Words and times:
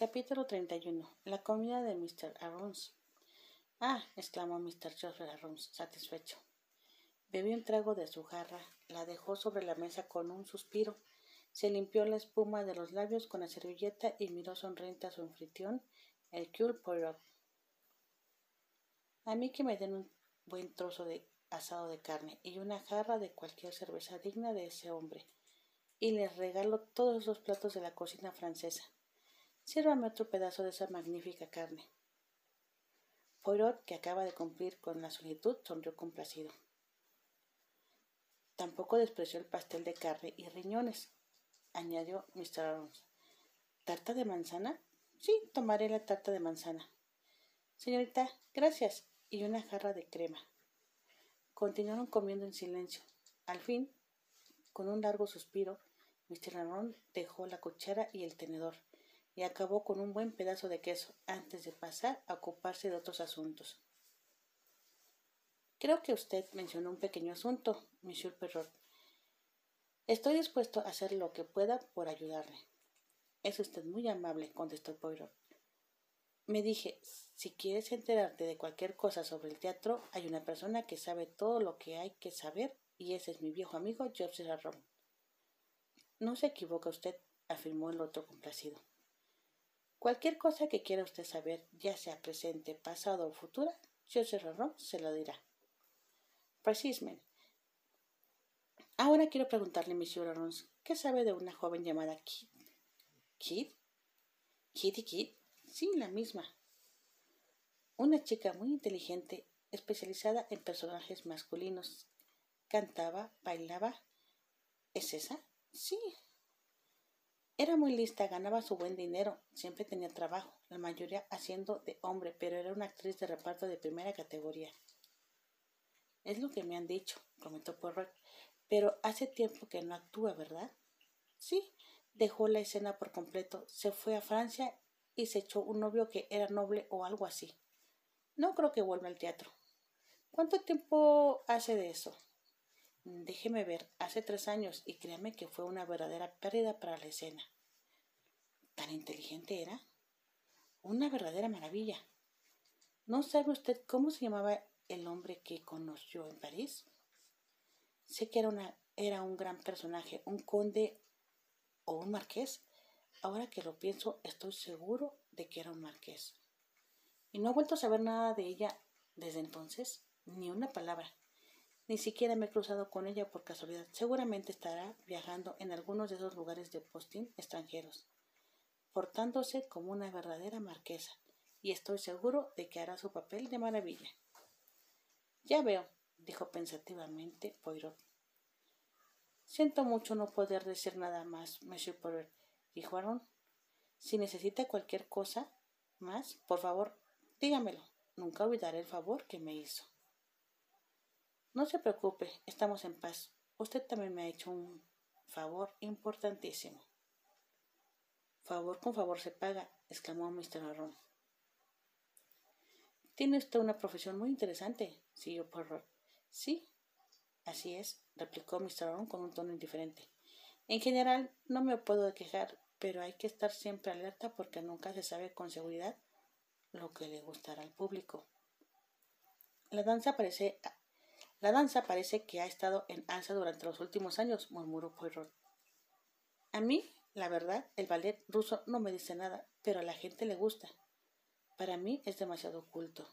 Capítulo 0.00 0.46
31. 0.46 1.10
La 1.26 1.42
comida 1.42 1.82
de 1.82 1.94
Mr. 1.94 2.32
Arons. 2.40 2.94
Ah, 3.80 4.02
exclamó 4.16 4.58
Mr. 4.58 4.94
Geoffrey 4.96 5.28
Arons, 5.28 5.68
satisfecho. 5.74 6.38
Bebió 7.28 7.52
un 7.54 7.66
trago 7.66 7.94
de 7.94 8.06
su 8.06 8.22
jarra, 8.22 8.62
la 8.88 9.04
dejó 9.04 9.36
sobre 9.36 9.62
la 9.62 9.74
mesa 9.74 10.08
con 10.08 10.30
un 10.30 10.46
suspiro, 10.46 10.96
se 11.52 11.68
limpió 11.68 12.06
la 12.06 12.16
espuma 12.16 12.64
de 12.64 12.74
los 12.74 12.92
labios 12.92 13.26
con 13.26 13.40
la 13.40 13.48
servilleta 13.48 14.16
y 14.18 14.28
miró 14.28 14.56
sonriente 14.56 15.06
a 15.06 15.10
su 15.10 15.20
anfitrión, 15.20 15.82
el 16.32 16.50
Cure 16.50 16.78
Poirot. 16.78 17.20
A 19.26 19.34
mí 19.34 19.50
que 19.50 19.64
me 19.64 19.76
den 19.76 19.92
un 19.92 20.10
buen 20.46 20.74
trozo 20.74 21.04
de 21.04 21.26
asado 21.50 21.88
de 21.88 22.00
carne 22.00 22.38
y 22.42 22.56
una 22.56 22.80
jarra 22.84 23.18
de 23.18 23.32
cualquier 23.32 23.74
cerveza 23.74 24.18
digna 24.18 24.54
de 24.54 24.68
ese 24.68 24.90
hombre, 24.90 25.26
y 25.98 26.12
les 26.12 26.36
regalo 26.36 26.80
todos 26.80 27.26
los 27.26 27.38
platos 27.38 27.74
de 27.74 27.82
la 27.82 27.94
cocina 27.94 28.32
francesa. 28.32 28.90
Sírvame 29.70 30.08
otro 30.08 30.28
pedazo 30.28 30.64
de 30.64 30.70
esa 30.70 30.88
magnífica 30.88 31.46
carne. 31.46 31.84
Poirot, 33.44 33.84
que 33.84 33.94
acaba 33.94 34.24
de 34.24 34.32
cumplir 34.32 34.80
con 34.80 35.00
la 35.00 35.12
solicitud, 35.12 35.58
sonrió 35.62 35.94
complacido. 35.94 36.50
Tampoco 38.56 38.98
despreció 38.98 39.38
el 39.38 39.46
pastel 39.46 39.84
de 39.84 39.94
carne 39.94 40.34
y 40.36 40.48
riñones, 40.48 41.10
añadió 41.72 42.26
Mr. 42.34 42.62
Arons. 42.62 43.04
¿Tarta 43.84 44.12
de 44.12 44.24
manzana? 44.24 44.80
Sí, 45.20 45.32
tomaré 45.54 45.88
la 45.88 46.04
tarta 46.04 46.32
de 46.32 46.40
manzana. 46.40 46.90
Señorita, 47.76 48.28
gracias. 48.52 49.04
Y 49.28 49.44
una 49.44 49.62
jarra 49.62 49.92
de 49.92 50.04
crema. 50.04 50.44
Continuaron 51.54 52.06
comiendo 52.06 52.44
en 52.44 52.54
silencio. 52.54 53.04
Al 53.46 53.60
fin, 53.60 53.88
con 54.72 54.88
un 54.88 55.00
largo 55.00 55.28
suspiro, 55.28 55.78
Mr. 56.26 56.56
Arons 56.56 56.96
dejó 57.14 57.46
la 57.46 57.60
cuchara 57.60 58.10
y 58.12 58.24
el 58.24 58.34
tenedor 58.34 58.74
y 59.40 59.42
acabó 59.42 59.84
con 59.84 60.00
un 60.00 60.12
buen 60.12 60.32
pedazo 60.32 60.68
de 60.68 60.82
queso 60.82 61.14
antes 61.26 61.64
de 61.64 61.72
pasar 61.72 62.22
a 62.26 62.34
ocuparse 62.34 62.90
de 62.90 62.96
otros 62.96 63.22
asuntos. 63.22 63.80
Creo 65.78 66.02
que 66.02 66.12
usted 66.12 66.44
mencionó 66.52 66.90
un 66.90 66.98
pequeño 66.98 67.32
asunto, 67.32 67.82
Monsieur 68.02 68.36
Perrot. 68.36 68.70
Estoy 70.06 70.34
dispuesto 70.34 70.80
a 70.80 70.90
hacer 70.90 71.12
lo 71.12 71.32
que 71.32 71.44
pueda 71.44 71.80
por 71.94 72.10
ayudarle. 72.10 72.54
Es 73.42 73.58
usted 73.58 73.82
muy 73.82 74.06
amable, 74.08 74.52
contestó 74.52 74.98
Poirot. 74.98 75.32
Me 76.46 76.60
dije, 76.60 77.00
si 77.34 77.52
quieres 77.52 77.92
enterarte 77.92 78.44
de 78.44 78.58
cualquier 78.58 78.94
cosa 78.94 79.24
sobre 79.24 79.48
el 79.48 79.58
teatro, 79.58 80.06
hay 80.12 80.26
una 80.26 80.44
persona 80.44 80.86
que 80.86 80.98
sabe 80.98 81.24
todo 81.24 81.60
lo 81.60 81.78
que 81.78 81.96
hay 81.96 82.10
que 82.20 82.30
saber, 82.30 82.76
y 82.98 83.14
ese 83.14 83.30
es 83.30 83.40
mi 83.40 83.52
viejo 83.52 83.78
amigo 83.78 84.12
George 84.12 84.44
Ron. 84.58 84.84
No 86.18 86.36
se 86.36 86.48
equivoca 86.48 86.90
usted, 86.90 87.16
afirmó 87.48 87.88
el 87.88 88.02
otro 88.02 88.26
complacido. 88.26 88.82
Cualquier 90.00 90.38
cosa 90.38 90.66
que 90.66 90.82
quiera 90.82 91.04
usted 91.04 91.24
saber, 91.24 91.62
ya 91.78 91.94
sea 91.94 92.20
presente, 92.22 92.74
pasado 92.74 93.28
o 93.28 93.32
futura, 93.32 93.76
George 94.08 94.38
Ron 94.38 94.72
se 94.78 94.98
lo 94.98 95.12
dirá. 95.12 95.38
Precisamente. 96.62 97.22
Ahora 98.96 99.28
quiero 99.28 99.46
preguntarle, 99.46 99.94
Monsieur 99.94 100.26
Arons, 100.26 100.68
¿qué 100.84 100.96
sabe 100.96 101.24
de 101.24 101.34
una 101.34 101.52
joven 101.52 101.84
llamada 101.84 102.18
Kid? 102.24 102.48
¿Kid? 103.36 103.72
¿Kitty 104.72 105.02
Kid? 105.02 105.28
Sí, 105.66 105.90
la 105.96 106.08
misma. 106.08 106.50
Una 107.98 108.24
chica 108.24 108.54
muy 108.54 108.70
inteligente, 108.70 109.44
especializada 109.70 110.46
en 110.48 110.60
personajes 110.60 111.26
masculinos. 111.26 112.06
Cantaba, 112.68 113.34
bailaba. 113.42 114.00
¿Es 114.94 115.12
esa? 115.12 115.44
Sí. 115.72 115.98
Era 117.60 117.76
muy 117.76 117.94
lista, 117.94 118.26
ganaba 118.26 118.62
su 118.62 118.78
buen 118.78 118.96
dinero, 118.96 119.38
siempre 119.52 119.84
tenía 119.84 120.08
trabajo, 120.08 120.50
la 120.70 120.78
mayoría 120.78 121.26
haciendo 121.28 121.80
de 121.80 121.98
hombre, 122.00 122.34
pero 122.40 122.56
era 122.56 122.72
una 122.72 122.86
actriz 122.86 123.18
de 123.18 123.26
reparto 123.26 123.66
de 123.66 123.76
primera 123.76 124.14
categoría. 124.14 124.72
Es 126.24 126.38
lo 126.38 126.50
que 126.50 126.64
me 126.64 126.74
han 126.74 126.86
dicho, 126.86 127.20
comentó 127.38 127.78
Poirot. 127.78 128.08
Pero 128.70 128.98
hace 129.02 129.26
tiempo 129.26 129.68
que 129.68 129.82
no 129.82 129.94
actúa, 129.94 130.32
¿verdad? 130.32 130.72
Sí, 131.36 131.74
dejó 132.14 132.48
la 132.48 132.60
escena 132.60 132.96
por 132.96 133.12
completo, 133.12 133.66
se 133.68 133.92
fue 133.92 134.16
a 134.16 134.22
Francia 134.22 134.74
y 135.14 135.26
se 135.26 135.40
echó 135.40 135.60
un 135.60 135.80
novio 135.80 136.08
que 136.08 136.28
era 136.30 136.48
noble 136.48 136.86
o 136.88 137.04
algo 137.04 137.26
así. 137.26 137.54
No 138.36 138.54
creo 138.54 138.72
que 138.72 138.80
vuelva 138.80 139.08
al 139.08 139.18
teatro. 139.18 139.52
¿Cuánto 140.30 140.62
tiempo 140.62 141.44
hace 141.46 141.74
de 141.74 141.90
eso? 141.90 142.16
Déjeme 143.04 143.64
ver, 143.64 143.88
hace 143.98 144.20
tres 144.20 144.46
años 144.46 144.82
y 144.84 144.98
créame 144.98 145.32
que 145.32 145.48
fue 145.48 145.64
una 145.64 145.86
verdadera 145.86 146.34
pérdida 146.34 146.78
para 146.78 146.98
la 146.98 147.06
escena. 147.06 147.42
¿Tan 148.80 148.92
inteligente 148.92 149.60
era? 149.60 149.78
Una 150.80 151.10
verdadera 151.10 151.50
maravilla. 151.50 152.02
¿No 153.04 153.22
sabe 153.22 153.50
usted 153.50 153.82
cómo 153.86 154.10
se 154.10 154.20
llamaba 154.20 154.64
el 154.88 155.06
hombre 155.06 155.42
que 155.42 155.62
conoció 155.62 156.26
en 156.30 156.40
París? 156.40 156.86
Sé 158.06 158.30
que 158.30 158.38
era, 158.38 158.48
una, 158.48 158.74
era 158.96 159.20
un 159.20 159.36
gran 159.36 159.60
personaje, 159.60 160.22
un 160.24 160.38
conde 160.38 160.98
o 161.84 161.98
un 161.98 162.10
marqués. 162.10 162.62
Ahora 163.20 163.50
que 163.50 163.62
lo 163.62 163.78
pienso, 163.78 164.18
estoy 164.22 164.52
seguro 164.52 165.14
de 165.32 165.46
que 165.46 165.60
era 165.60 165.72
un 165.72 165.82
marqués. 165.82 166.32
Y 167.32 167.38
no 167.38 167.50
he 167.50 167.52
vuelto 167.52 167.74
a 167.74 167.76
saber 167.84 168.00
nada 168.00 168.32
de 168.32 168.46
ella 168.46 168.80
desde 169.14 169.40
entonces, 169.40 170.06
ni 170.24 170.48
una 170.48 170.70
palabra. 170.70 171.12
Ni 171.86 171.98
siquiera 171.98 172.34
me 172.34 172.46
he 172.46 172.50
cruzado 172.50 172.88
con 172.88 173.06
ella 173.06 173.30
por 173.30 173.44
casualidad. 173.44 173.86
Seguramente 173.92 174.52
estará 174.52 174.96
viajando 175.06 175.54
en 175.58 175.70
algunos 175.70 176.08
de 176.08 176.16
esos 176.16 176.34
lugares 176.34 176.70
de 176.70 176.80
postín 176.80 177.30
extranjeros, 177.36 178.06
portándose 178.92 179.68
como 179.68 179.92
una 179.92 180.10
verdadera 180.10 180.60
marquesa, 180.60 181.12
y 181.62 181.72
estoy 181.72 181.98
seguro 181.98 182.52
de 182.56 182.68
que 182.68 182.80
hará 182.80 182.96
su 182.96 183.12
papel 183.12 183.50
de 183.50 183.58
maravilla. 183.58 184.08
Ya 185.44 185.62
veo, 185.62 185.86
dijo 186.18 186.50
pensativamente 186.50 187.56
Poirot. 187.62 187.96
Siento 189.44 189.84
mucho 189.84 190.14
no 190.14 190.32
poder 190.32 190.64
decir 190.64 190.96
nada 190.96 191.24
más, 191.24 191.62
Monsieur 191.62 191.98
Poirot, 191.98 192.30
dijo 192.74 192.96
Aaron. 192.96 193.26
Si 193.98 194.16
necesita 194.16 194.66
cualquier 194.66 195.08
cosa 195.08 195.50
más, 195.98 196.34
por 196.46 196.60
favor, 196.60 196.96
dígamelo. 197.40 197.82
Nunca 198.16 198.44
olvidaré 198.44 198.80
el 198.80 198.86
favor 198.86 199.26
que 199.26 199.38
me 199.38 199.54
hizo. 199.54 199.84
No 201.52 201.66
se 201.66 201.78
preocupe, 201.78 202.30
estamos 202.46 202.84
en 202.84 202.94
paz. 202.94 203.32
Usted 203.58 203.84
también 203.86 204.14
me 204.14 204.22
ha 204.22 204.28
hecho 204.28 204.50
un 204.50 204.84
favor 205.26 205.74
importantísimo. 205.80 206.80
Favor 208.44 208.80
con 208.80 208.94
favor 208.94 209.20
se 209.20 209.30
paga, 209.30 209.68
exclamó 209.88 210.30
Mr. 210.30 210.62
Aaron. 210.62 210.96
Tiene 213.14 213.38
usted 213.38 213.60
una 213.60 213.78
profesión 213.78 214.18
muy 214.18 214.30
interesante, 214.30 214.98
siguió 215.14 215.50
Poirot. 215.50 215.84
Sí, 216.30 216.66
así 217.44 217.76
es, 217.76 218.00
replicó 218.16 218.58
Mr. 218.60 218.84
Aaron 218.84 219.06
con 219.06 219.20
un 219.20 219.32
tono 219.32 219.52
indiferente. 219.52 220.08
En 220.68 220.80
general, 220.80 221.30
no 221.46 221.62
me 221.62 221.76
puedo 221.76 222.14
quejar, 222.14 222.56
pero 222.78 223.02
hay 223.02 223.12
que 223.12 223.26
estar 223.26 223.52
siempre 223.52 223.92
alerta 223.92 224.30
porque 224.34 224.62
nunca 224.62 224.94
se 224.94 225.02
sabe 225.02 225.32
con 225.32 225.50
seguridad 225.50 225.96
lo 226.72 226.92
que 226.94 227.08
le 227.08 227.20
gustará 227.20 227.62
al 227.62 227.70
público. 227.70 228.24
La 229.70 229.82
danza 229.82 230.16
parece, 230.16 230.58
la 231.40 231.52
danza 231.52 231.82
parece 231.82 232.24
que 232.24 232.40
ha 232.40 232.46
estado 232.46 232.84
en 232.88 233.04
alza 233.06 233.34
durante 233.34 233.66
los 233.66 233.80
últimos 233.80 234.18
años, 234.18 234.50
murmuró 234.50 234.92
Poirot. 234.92 235.30
A 236.52 236.60
mí, 236.60 236.92
la 237.14 237.28
verdad, 237.28 237.66
el 237.76 237.86
ballet 237.86 238.22
ruso 238.28 238.62
no 238.66 238.80
me 238.80 238.92
dice 238.92 239.14
nada, 239.14 239.48
pero 239.62 239.80
a 239.80 239.82
la 239.82 239.94
gente 239.94 240.24
le 240.24 240.36
gusta. 240.36 240.68
Para 241.56 241.76
mí 241.76 242.02
es 242.04 242.18
demasiado 242.18 242.60
oculto. 242.60 243.08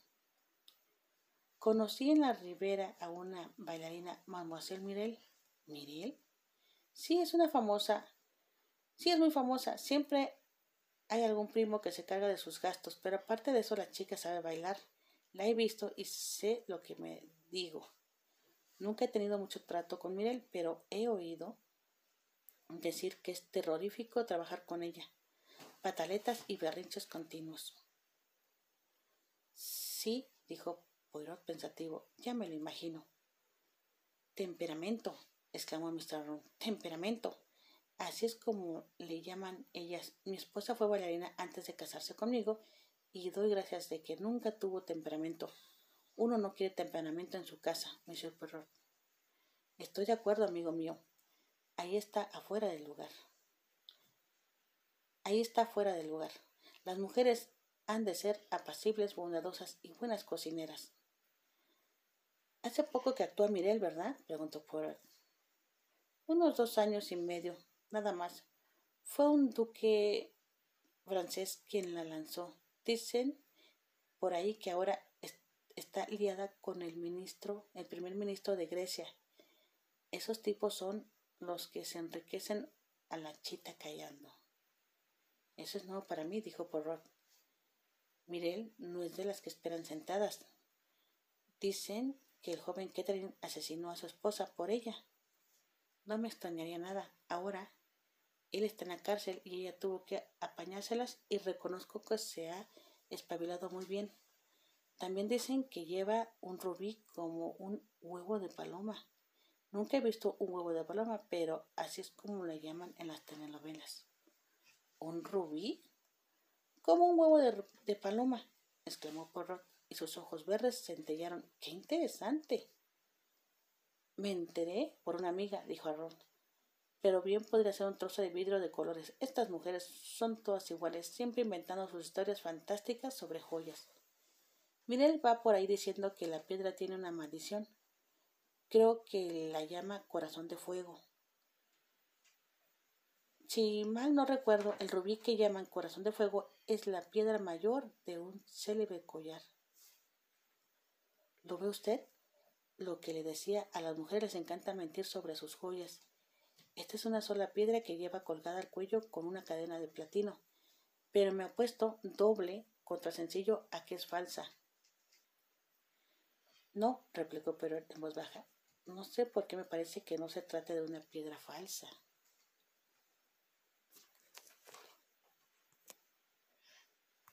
Conocí 1.60 2.12
en 2.12 2.22
la 2.22 2.34
ribera 2.34 2.96
a 3.00 3.10
una 3.10 3.52
bailarina, 3.58 4.22
Mademoiselle 4.28 4.84
Mirel. 4.84 5.20
¿Mirel? 5.66 6.18
Sí, 6.94 7.20
es 7.20 7.34
una 7.34 7.50
famosa. 7.50 8.08
Sí, 8.96 9.10
es 9.10 9.20
muy 9.20 9.32
famosa. 9.32 9.78
Siempre 9.78 10.34
hay 11.10 11.24
algún 11.24 11.52
primo 11.52 11.82
que 11.82 11.92
se 11.92 12.06
carga 12.06 12.28
de 12.28 12.38
sus 12.38 12.62
gastos, 12.62 13.00
pero 13.02 13.18
aparte 13.18 13.52
de 13.52 13.60
eso 13.60 13.76
la 13.76 13.92
chica 13.92 14.16
sabe 14.16 14.42
bailar. 14.42 14.78
La 15.34 15.46
he 15.46 15.54
visto 15.54 15.92
y 15.96 16.06
sé 16.06 16.64
lo 16.68 16.82
que 16.82 16.96
me 16.96 17.24
digo. 17.50 17.92
Nunca 18.80 19.06
he 19.06 19.08
tenido 19.08 19.38
mucho 19.38 19.64
trato 19.66 20.00
con 20.00 20.16
Mirel, 20.16 20.48
pero 20.52 20.86
he 20.90 21.08
oído 21.08 21.58
decir 22.70 23.18
que 23.22 23.32
es 23.32 23.44
terrorífico 23.50 24.26
trabajar 24.26 24.66
con 24.66 24.84
ella. 24.84 25.10
Pataletas 25.82 26.44
y 26.48 26.58
berrinches 26.58 27.06
continuos. 27.06 27.76
Sí, 29.54 30.28
dijo 30.48 30.84
Poirot 31.12 31.44
pensativo, 31.46 32.08
ya 32.18 32.34
me 32.34 32.48
lo 32.48 32.56
imagino. 32.56 33.08
Temperamento, 34.36 35.18
exclamó 35.52 35.92
Mr. 35.92 36.26
Ron. 36.26 36.44
Temperamento. 36.58 37.40
Así 37.98 38.26
es 38.26 38.36
como 38.36 38.86
le 39.00 39.22
llaman 39.22 39.66
ellas. 39.74 40.14
Mi 40.26 40.36
esposa 40.36 40.76
fue 40.76 40.88
bailarina 40.88 41.34
antes 41.38 41.66
de 41.68 41.76
casarse 41.76 42.16
conmigo 42.16 42.62
y 43.12 43.32
doy 43.32 43.50
gracias 43.50 43.90
de 43.90 44.04
que 44.04 44.18
nunca 44.18 44.60
tuvo 44.60 44.84
temperamento. 44.84 45.52
Uno 46.16 46.38
no 46.38 46.54
quiere 46.54 46.76
temperamento 46.76 47.38
en 47.38 47.46
su 47.46 47.60
casa, 47.60 48.00
Monsieur 48.06 48.34
Poirot. 48.34 48.68
Estoy 49.78 50.06
de 50.06 50.14
acuerdo, 50.14 50.46
amigo 50.46 50.72
mío. 50.72 51.00
Ahí 51.78 51.96
está 51.96 52.24
afuera 52.24 52.68
del 52.68 52.84
lugar. 52.84 53.10
Ahí 55.24 55.40
está 55.40 55.66
fuera 55.66 55.94
del 55.94 56.08
lugar. 56.08 56.32
Las 56.84 56.98
mujeres 56.98 57.50
han 57.86 58.04
de 58.04 58.16
ser 58.16 58.46
apacibles, 58.50 59.16
bondadosas 59.16 59.78
y 59.84 59.94
buenas 59.94 60.24
cocineras. 60.24 60.92
Hace 62.64 62.84
poco 62.84 63.14
que 63.14 63.24
actúa 63.24 63.48
Mirel, 63.48 63.80
¿verdad? 63.80 64.18
preguntó 64.26 64.66
Poirot. 64.66 65.00
Unos 66.26 66.58
dos 66.58 66.78
años 66.78 67.12
y 67.12 67.16
medio, 67.16 67.56
nada 67.92 68.12
más. 68.12 68.44
Fue 69.04 69.30
un 69.30 69.52
duque 69.52 70.34
francés 71.06 71.64
quien 71.70 71.94
la 71.94 72.04
lanzó. 72.04 72.58
Dicen 72.84 73.40
por 74.20 74.34
ahí 74.34 74.56
que 74.56 74.72
ahora 74.72 75.02
está 75.76 76.08
liada 76.08 76.52
con 76.60 76.82
el 76.82 76.96
ministro, 76.96 77.68
el 77.76 77.86
primer 77.86 78.16
ministro 78.16 78.56
de 78.56 78.66
Grecia. 78.66 79.08
Esos 80.12 80.42
tipos 80.42 80.74
son 80.74 81.10
los 81.40 81.68
que 81.68 81.86
se 81.86 82.00
enriquecen 82.00 82.70
a 83.10 83.18
la 83.18 83.34
chita 83.42 83.74
callando. 83.78 84.32
Eso 85.56 85.78
es 85.78 85.86
nuevo 85.86 86.06
para 86.06 86.24
mí, 86.24 86.42
dijo 86.42 86.68
Poirot. 86.68 87.04
Mirel 88.28 88.74
no 88.78 89.04
es 89.04 89.16
de 89.16 89.26
las 89.26 89.42
que 89.42 89.50
esperan 89.50 89.86
sentadas. 89.86 90.46
Dicen 91.60 92.20
que 92.42 92.54
el 92.54 92.60
joven 92.60 92.90
Catherine 92.90 93.34
asesinó 93.42 93.90
a 93.90 93.96
su 93.96 94.06
esposa 94.06 94.54
por 94.56 94.70
ella. 94.70 94.96
No 96.06 96.18
me 96.18 96.28
extrañaría 96.28 96.78
nada. 96.78 97.12
Ahora 97.30 97.72
él 98.52 98.64
está 98.64 98.86
en 98.86 98.90
la 98.90 98.98
cárcel 98.98 99.42
y 99.44 99.62
ella 99.62 99.78
tuvo 99.78 100.06
que 100.06 100.24
apañárselas 100.40 101.20
y 101.30 101.38
reconozco 101.38 102.04
que 102.04 102.18
se 102.18 102.50
ha 102.50 102.68
espabilado 103.10 103.70
muy 103.70 103.86
bien. 103.86 104.12
También 104.98 105.28
dicen 105.28 105.64
que 105.64 105.86
lleva 105.86 106.30
un 106.42 106.60
rubí 106.60 107.04
como 107.14 107.52
un 107.60 107.88
huevo 108.02 108.40
de 108.40 108.50
paloma. 108.50 109.06
Nunca 109.78 109.98
he 109.98 110.02
visto 110.02 110.38
un 110.40 110.56
huevo 110.56 110.74
de 110.74 110.84
paloma, 110.84 111.22
pero 111.30 111.64
así 111.76 112.02
es 112.02 112.10
como 112.10 112.48
le 112.48 112.60
llaman 112.60 112.96
en 112.98 113.10
las 113.10 113.22
telenovelas. 113.22 114.08
¿Un 114.98 115.24
rubí? 115.24 115.84
Como 116.82 117.06
un 117.06 117.20
huevo 117.20 117.38
de, 117.38 117.64
de 117.86 117.96
paloma, 117.96 118.44
exclamó 118.86 119.30
Porrot, 119.30 119.64
y 119.88 119.94
sus 119.94 120.18
ojos 120.18 120.48
verdes 120.48 120.82
centellaron. 120.82 121.46
¡Qué 121.60 121.70
interesante! 121.70 122.68
Me 124.16 124.32
enteré 124.32 124.96
por 125.04 125.16
una 125.16 125.30
amiga, 125.30 125.64
dijo 125.68 125.90
Arron. 125.90 126.16
Pero 127.02 127.22
bien 127.22 127.44
podría 127.44 127.72
ser 127.72 127.86
un 127.86 128.00
trozo 128.00 128.24
de 128.24 128.30
vidrio 128.30 128.60
de 128.60 128.72
colores. 128.72 129.14
Estas 129.20 129.52
mujeres 129.52 129.84
son 129.84 130.38
todas 130.42 130.72
iguales, 130.72 131.06
siempre 131.06 131.44
inventando 131.44 131.88
sus 131.88 132.04
historias 132.04 132.42
fantásticas 132.42 133.14
sobre 133.14 133.42
joyas. 133.42 133.88
Mirel 134.88 135.24
va 135.24 135.44
por 135.44 135.54
ahí 135.54 135.68
diciendo 135.68 136.16
que 136.16 136.26
la 136.26 136.42
piedra 136.42 136.76
tiene 136.76 136.96
una 136.96 137.12
maldición. 137.12 137.68
Creo 138.70 139.04
que 139.06 139.50
la 139.52 139.64
llama 139.64 140.06
corazón 140.08 140.48
de 140.48 140.58
fuego. 140.58 141.02
Si 143.48 143.86
mal 143.86 144.14
no 144.14 144.26
recuerdo, 144.26 144.76
el 144.80 144.90
rubí 144.90 145.18
que 145.18 145.38
llaman 145.38 145.66
corazón 145.66 146.04
de 146.04 146.12
fuego 146.12 146.50
es 146.68 146.86
la 146.86 147.10
piedra 147.10 147.40
mayor 147.40 147.90
de 148.06 148.20
un 148.20 148.44
célebre 148.46 149.06
collar. 149.06 149.42
¿Lo 151.44 151.58
ve 151.58 151.70
usted? 151.70 152.02
lo 152.78 153.00
que 153.00 153.14
le 153.14 153.24
decía, 153.24 153.68
a 153.74 153.82
las 153.82 153.98
mujeres 153.98 154.34
les 154.34 154.42
encanta 154.42 154.74
mentir 154.74 155.06
sobre 155.06 155.36
sus 155.36 155.56
joyas. 155.56 156.02
Esta 156.76 156.96
es 156.96 157.06
una 157.06 157.22
sola 157.22 157.52
piedra 157.54 157.82
que 157.82 157.98
lleva 157.98 158.24
colgada 158.24 158.60
al 158.60 158.70
cuello 158.70 159.10
con 159.10 159.26
una 159.26 159.44
cadena 159.44 159.80
de 159.80 159.88
platino, 159.88 160.40
pero 161.12 161.32
me 161.32 161.44
ha 161.44 161.54
puesto 161.54 162.00
doble 162.04 162.66
contra 162.84 163.12
sencillo 163.12 163.66
a 163.72 163.86
que 163.86 163.96
es 163.96 164.06
falsa. 164.06 164.52
No, 166.74 167.04
replicó 167.14 167.58
pero 167.58 167.78
en 167.78 167.86
voz 168.00 168.14
baja. 168.14 168.46
No 168.88 169.04
sé 169.04 169.28
por 169.28 169.46
qué 169.46 169.56
me 169.56 169.66
parece 169.66 170.02
que 170.02 170.18
no 170.18 170.30
se 170.30 170.42
trata 170.42 170.74
de 170.74 170.82
una 170.82 171.02
piedra 171.02 171.38
falsa. 171.38 171.88